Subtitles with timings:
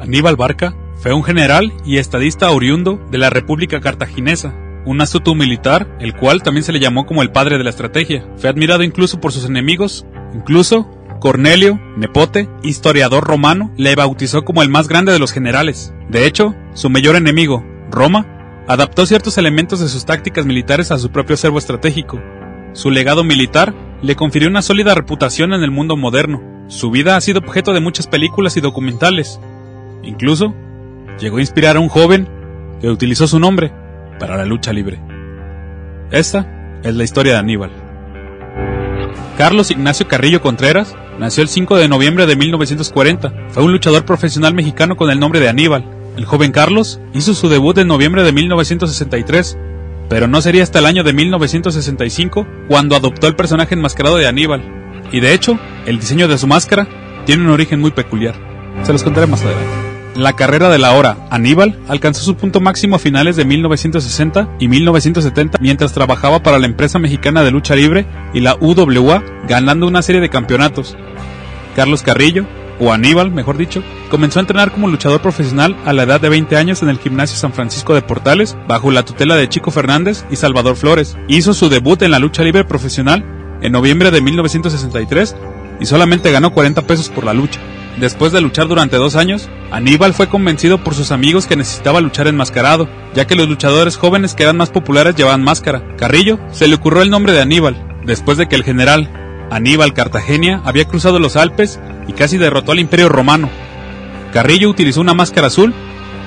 [0.00, 4.54] Aníbal Barca fue un general y estadista oriundo de la República Cartaginesa,
[4.86, 8.26] un astuto militar, el cual también se le llamó como el padre de la estrategia.
[8.36, 10.88] Fue admirado incluso por sus enemigos, incluso
[11.20, 15.92] Cornelio, Nepote, historiador romano, le bautizó como el más grande de los generales.
[16.08, 21.10] De hecho, su mayor enemigo, Roma, adaptó ciertos elementos de sus tácticas militares a su
[21.10, 22.20] propio servo estratégico.
[22.72, 26.40] Su legado militar le confirió una sólida reputación en el mundo moderno.
[26.68, 29.40] Su vida ha sido objeto de muchas películas y documentales.
[30.02, 30.54] Incluso,
[31.18, 32.28] llegó a inspirar a un joven
[32.80, 33.72] que utilizó su nombre
[34.18, 35.00] para la lucha libre.
[36.10, 37.70] Esta es la historia de Aníbal.
[39.36, 43.32] Carlos Ignacio Carrillo Contreras nació el 5 de noviembre de 1940.
[43.48, 45.84] Fue un luchador profesional mexicano con el nombre de Aníbal.
[46.16, 49.56] El joven Carlos hizo su debut en noviembre de 1963,
[50.08, 54.62] pero no sería hasta el año de 1965 cuando adoptó el personaje enmascarado de Aníbal.
[55.12, 56.86] Y de hecho, el diseño de su máscara
[57.24, 58.34] tiene un origen muy peculiar.
[58.82, 59.89] Se los contaré más adelante.
[60.16, 64.66] La carrera de la hora Aníbal alcanzó su punto máximo a finales de 1960 y
[64.66, 70.02] 1970 mientras trabajaba para la empresa mexicana de lucha libre y la UWA, ganando una
[70.02, 70.96] serie de campeonatos.
[71.76, 72.44] Carlos Carrillo,
[72.80, 76.56] o Aníbal, mejor dicho, comenzó a entrenar como luchador profesional a la edad de 20
[76.56, 80.36] años en el Gimnasio San Francisco de Portales, bajo la tutela de Chico Fernández y
[80.36, 81.16] Salvador Flores.
[81.28, 83.24] Hizo su debut en la lucha libre profesional
[83.62, 85.36] en noviembre de 1963
[85.78, 87.60] y solamente ganó 40 pesos por la lucha.
[87.98, 92.28] Después de luchar durante dos años, Aníbal fue convencido por sus amigos que necesitaba luchar
[92.28, 95.96] enmascarado, ya que los luchadores jóvenes que eran más populares llevaban máscara.
[95.96, 99.10] Carrillo se le ocurrió el nombre de Aníbal, después de que el general
[99.50, 103.50] Aníbal Cartagena había cruzado los Alpes y casi derrotó al Imperio Romano.
[104.32, 105.74] Carrillo utilizó una máscara azul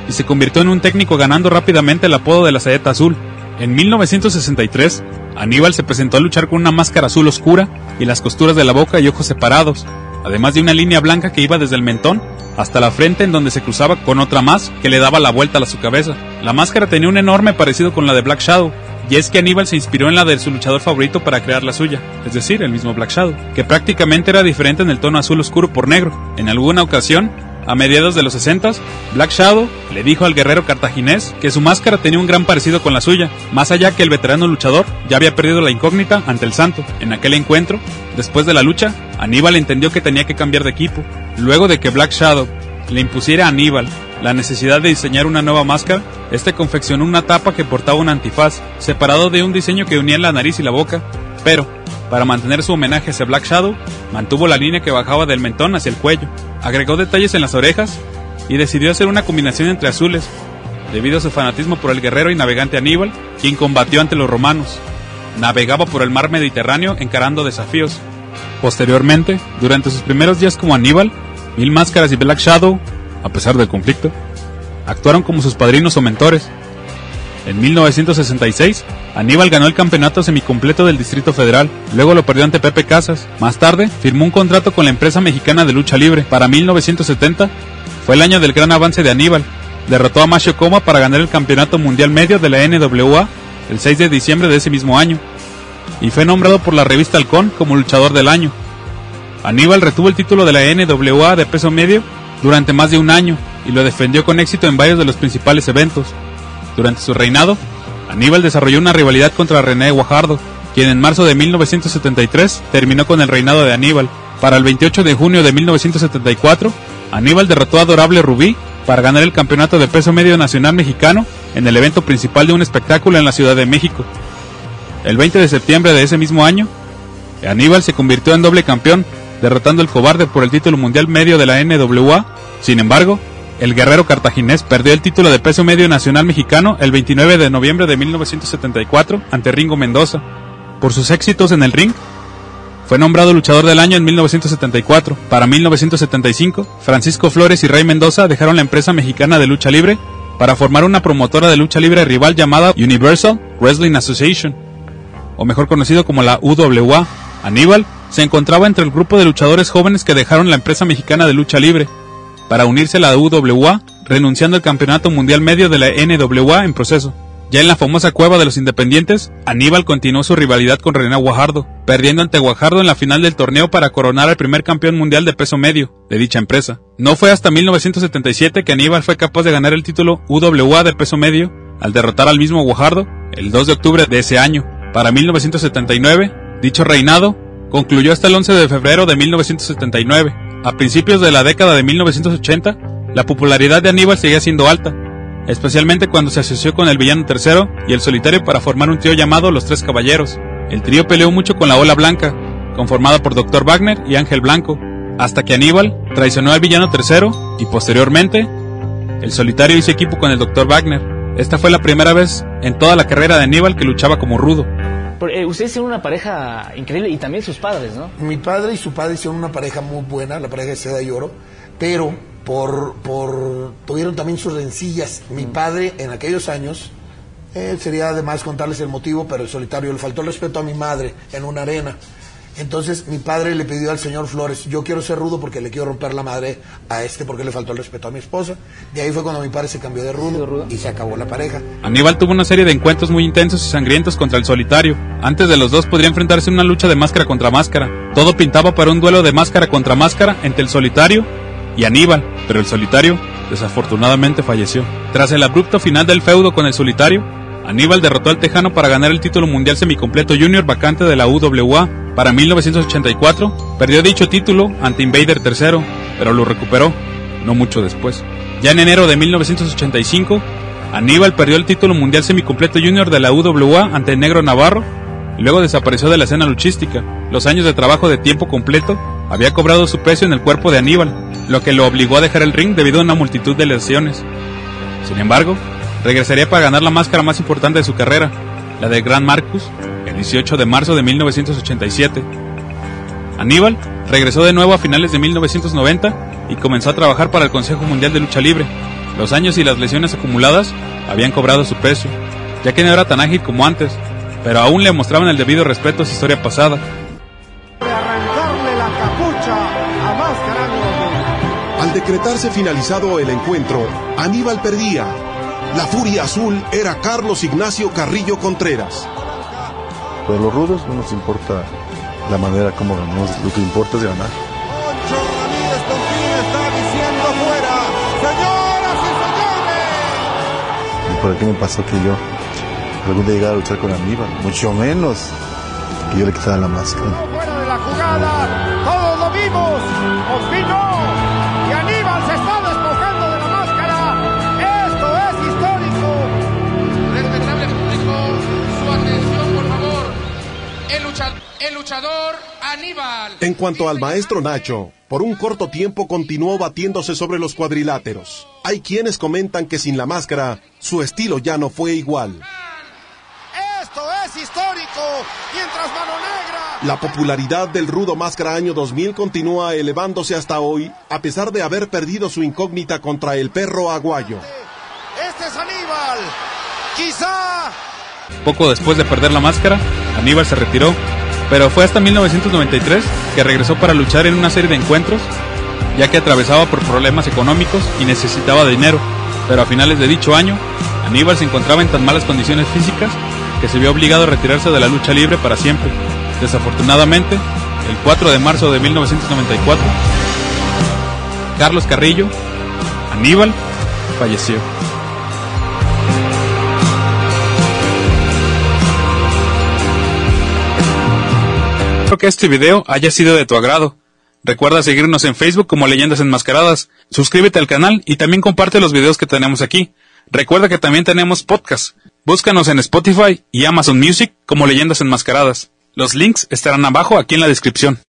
[0.07, 3.15] y se convirtió en un técnico ganando rápidamente el apodo de la saeta azul.
[3.59, 5.03] En 1963,
[5.35, 7.69] Aníbal se presentó a luchar con una máscara azul oscura
[7.99, 9.85] y las costuras de la boca y ojos separados,
[10.23, 12.21] además de una línea blanca que iba desde el mentón
[12.57, 15.59] hasta la frente en donde se cruzaba con otra más que le daba la vuelta
[15.59, 16.15] a su cabeza.
[16.43, 18.71] La máscara tenía un enorme parecido con la de Black Shadow,
[19.09, 21.73] y es que Aníbal se inspiró en la de su luchador favorito para crear la
[21.73, 25.39] suya, es decir, el mismo Black Shadow, que prácticamente era diferente en el tono azul
[25.39, 26.33] oscuro por negro.
[26.37, 27.31] En alguna ocasión,
[27.65, 28.71] a mediados de los 60,
[29.13, 32.93] Black Shadow le dijo al guerrero cartaginés que su máscara tenía un gran parecido con
[32.93, 36.53] la suya, más allá que el veterano luchador ya había perdido la incógnita ante el
[36.53, 36.83] santo.
[36.99, 37.79] En aquel encuentro,
[38.17, 41.03] después de la lucha, Aníbal entendió que tenía que cambiar de equipo.
[41.37, 42.47] Luego de que Black Shadow
[42.89, 43.87] le impusiera a Aníbal
[44.21, 46.01] la necesidad de diseñar una nueva máscara,
[46.31, 50.31] este confeccionó una tapa que portaba un antifaz, separado de un diseño que unía la
[50.31, 51.03] nariz y la boca,
[51.43, 51.67] pero,
[52.09, 53.75] para mantener su homenaje hacia Black Shadow,
[54.13, 56.29] mantuvo la línea que bajaba del mentón hacia el cuello,
[56.63, 57.99] agregó detalles en las orejas
[58.49, 60.27] y decidió hacer una combinación entre azules,
[60.91, 64.79] debido a su fanatismo por el guerrero y navegante Aníbal, quien combatió ante los romanos.
[65.39, 67.99] Navegaba por el mar Mediterráneo encarando desafíos.
[68.61, 71.11] Posteriormente, durante sus primeros días como Aníbal,
[71.57, 72.79] Mil Máscaras y Black Shadow,
[73.23, 74.11] a pesar del conflicto,
[74.87, 76.49] actuaron como sus padrinos o mentores.
[77.45, 82.85] En 1966, Aníbal ganó el campeonato semicompleto del Distrito Federal, luego lo perdió ante Pepe
[82.85, 83.27] Casas.
[83.39, 86.23] Más tarde, firmó un contrato con la empresa mexicana de lucha libre.
[86.23, 87.49] Para 1970,
[88.05, 89.43] fue el año del gran avance de Aníbal.
[89.89, 93.27] Derrotó a Macho Coma para ganar el campeonato mundial medio de la NWA
[93.69, 95.17] el 6 de diciembre de ese mismo año,
[96.01, 98.51] y fue nombrado por la revista Halcón como luchador del año.
[99.43, 102.01] Aníbal retuvo el título de la NWA de peso medio
[102.41, 105.67] durante más de un año y lo defendió con éxito en varios de los principales
[105.67, 106.07] eventos.
[106.75, 107.57] Durante su reinado,
[108.09, 110.39] Aníbal desarrolló una rivalidad contra René Guajardo,
[110.73, 114.09] quien en marzo de 1973 terminó con el reinado de Aníbal.
[114.41, 116.73] Para el 28 de junio de 1974,
[117.11, 121.25] Aníbal derrotó a Adorable Rubí para ganar el campeonato de peso medio nacional mexicano
[121.55, 124.03] en el evento principal de un espectáculo en la Ciudad de México.
[125.03, 126.67] El 20 de septiembre de ese mismo año,
[127.47, 129.05] Aníbal se convirtió en doble campeón,
[129.41, 132.25] derrotando al cobarde por el título mundial medio de la NWA.
[132.61, 133.19] Sin embargo,
[133.63, 137.87] el guerrero cartaginés perdió el título de peso medio nacional mexicano el 29 de noviembre
[137.87, 140.21] de 1974 ante Ringo Mendoza.
[140.81, 141.93] Por sus éxitos en el ring,
[142.87, 145.17] fue nombrado luchador del año en 1974.
[145.29, 149.97] Para 1975, Francisco Flores y Rey Mendoza dejaron la empresa mexicana de lucha libre
[150.37, 154.53] para formar una promotora de lucha libre rival llamada Universal Wrestling Association,
[155.37, 157.07] o mejor conocido como la UWA.
[157.43, 161.33] Aníbal se encontraba entre el grupo de luchadores jóvenes que dejaron la empresa mexicana de
[161.33, 161.87] lucha libre
[162.53, 167.11] para unirse a la UWA, renunciando al campeonato mundial medio de la NWA en proceso.
[167.49, 171.65] Ya en la famosa cueva de los independientes, Aníbal continuó su rivalidad con René Guajardo,
[171.87, 175.33] perdiendo ante Guajardo en la final del torneo para coronar al primer campeón mundial de
[175.33, 176.79] peso medio de dicha empresa.
[176.99, 181.17] No fue hasta 1977 que Aníbal fue capaz de ganar el título UWA de peso
[181.17, 181.51] medio,
[181.81, 184.63] al derrotar al mismo Guajardo el 2 de octubre de ese año.
[184.93, 187.35] Para 1979, dicho reinado
[187.71, 190.35] concluyó hasta el 11 de febrero de 1979.
[190.65, 192.77] A principios de la década de 1980,
[193.13, 194.95] la popularidad de Aníbal seguía siendo alta,
[195.45, 199.11] especialmente cuando se asoció con el villano tercero y el solitario para formar un trío
[199.11, 200.39] llamado Los Tres Caballeros.
[200.69, 202.33] El trío peleó mucho con la Ola Blanca,
[202.77, 203.65] conformada por Dr.
[203.65, 204.79] Wagner y Ángel Blanco,
[205.19, 208.47] hasta que Aníbal traicionó al villano tercero y posteriormente
[209.21, 210.65] el solitario hizo equipo con el Dr.
[210.65, 211.01] Wagner.
[211.37, 214.65] Esta fue la primera vez en toda la carrera de Aníbal que luchaba como rudo.
[215.29, 218.09] Eh, ustedes hicieron una pareja increíble y también sus padres, ¿no?
[218.19, 221.09] Mi padre y su padre hicieron una pareja muy buena, la pareja de seda y
[221.09, 221.31] oro,
[221.79, 225.23] pero por, por tuvieron también sus rencillas.
[225.29, 226.91] Mi padre en aquellos años,
[227.55, 230.73] eh, sería además contarles el motivo, pero el solitario le faltó el respeto a mi
[230.73, 231.95] madre en una arena.
[232.57, 235.85] Entonces mi padre le pidió al señor Flores, yo quiero ser rudo porque le quiero
[235.85, 236.59] romper la madre
[236.89, 238.55] a este porque le faltó el respeto a mi esposa.
[238.93, 241.61] De ahí fue cuando mi padre se cambió de rudo, y se acabó la pareja.
[241.81, 244.95] Aníbal tuvo una serie de encuentros muy intensos y sangrientos contra el solitario.
[245.21, 248.11] Antes de los dos podría enfrentarse en una lucha de máscara contra máscara.
[248.13, 251.25] Todo pintaba para un duelo de máscara contra máscara entre el solitario
[251.75, 253.19] y Aníbal, pero el solitario
[253.49, 254.83] desafortunadamente falleció.
[255.11, 257.23] Tras el abrupto final del feudo con el solitario,
[257.65, 261.89] Aníbal derrotó al Tejano para ganar el título mundial semicompleto junior vacante de la UWA.
[262.15, 265.79] Para 1984, perdió dicho título ante Invader III,
[266.19, 266.93] pero lo recuperó,
[267.45, 268.23] no mucho después.
[268.61, 270.41] Ya en enero de 1985,
[270.93, 274.83] Aníbal perdió el título mundial semicompleto junior de la UWA ante el Negro Navarro,
[275.37, 277.03] y luego desapareció de la escena luchística.
[277.31, 278.99] Los años de trabajo de tiempo completo
[279.29, 281.11] había cobrado su precio en el cuerpo de Aníbal,
[281.47, 284.23] lo que lo obligó a dejar el ring debido a una multitud de lesiones.
[285.07, 285.57] Sin embargo,
[286.03, 288.31] regresaría para ganar la máscara más importante de su carrera,
[288.81, 289.63] la de Gran Marcus,
[290.05, 292.23] el 18 de marzo de 1987.
[293.37, 293.77] Aníbal
[294.09, 298.13] regresó de nuevo a finales de 1990 y comenzó a trabajar para el Consejo Mundial
[298.13, 298.65] de Lucha Libre.
[299.17, 300.73] Los años y las lesiones acumuladas
[301.09, 302.09] habían cobrado su precio,
[302.63, 303.91] ya que no era tan ágil como antes,
[304.43, 306.77] pero aún le mostraban el debido respeto a su historia pasada.
[311.79, 315.05] Al decretarse finalizado el encuentro, Aníbal perdía
[315.75, 319.07] la furia azul era Carlos Ignacio Carrillo Contreras.
[320.27, 321.63] Pero los rudos no nos importa
[322.29, 324.29] la manera como ganamos, lo que importa es ganar.
[325.09, 327.75] Ramírez por fin está diciendo fuera.
[328.21, 331.11] Señoras y señores.
[331.11, 332.15] ¿Y por qué me pasó que yo
[333.07, 334.29] algún día llegara a luchar con Aníbal?
[334.43, 335.29] Mucho menos
[336.11, 337.11] que yo le quitara la máscara.
[337.33, 339.81] Fuera de la jugada, todos lo vimos.
[340.47, 340.92] Opino.
[351.93, 353.33] Luchador Aníbal.
[353.41, 358.47] En cuanto al maestro Nacho, por un corto tiempo continuó batiéndose sobre los cuadriláteros.
[358.63, 362.41] Hay quienes comentan que sin la máscara, su estilo ya no fue igual.
[363.81, 365.01] Esto es histórico.
[365.53, 366.79] Mientras Mano Negra.
[366.83, 371.89] La popularidad del Rudo Máscara año 2000 continúa elevándose hasta hoy, a pesar de haber
[371.89, 374.39] perdido su incógnita contra el perro aguayo.
[375.27, 376.19] Este es Aníbal.
[376.95, 377.71] Quizá.
[378.45, 379.79] Poco después de perder la máscara,
[380.17, 380.93] Aníbal se retiró,
[381.53, 383.03] pero fue hasta 1993
[383.35, 385.21] que regresó para luchar en una serie de encuentros,
[385.99, 388.99] ya que atravesaba por problemas económicos y necesitaba dinero.
[389.47, 390.57] Pero a finales de dicho año,
[391.05, 393.11] Aníbal se encontraba en tan malas condiciones físicas
[393.61, 395.91] que se vio obligado a retirarse de la lucha libre para siempre.
[396.41, 399.85] Desafortunadamente, el 4 de marzo de 1994,
[401.59, 402.25] Carlos Carrillo,
[403.13, 403.53] Aníbal,
[404.17, 404.72] falleció.
[412.13, 413.97] Espero que este video haya sido de tu agrado.
[414.43, 419.17] Recuerda seguirnos en Facebook como Leyendas Enmascaradas, suscríbete al canal y también comparte los videos
[419.17, 419.93] que tenemos aquí.
[420.29, 421.97] Recuerda que también tenemos podcast.
[422.23, 425.71] Búscanos en Spotify y Amazon Music como Leyendas Enmascaradas.
[425.95, 428.03] Los links estarán abajo aquí en la descripción.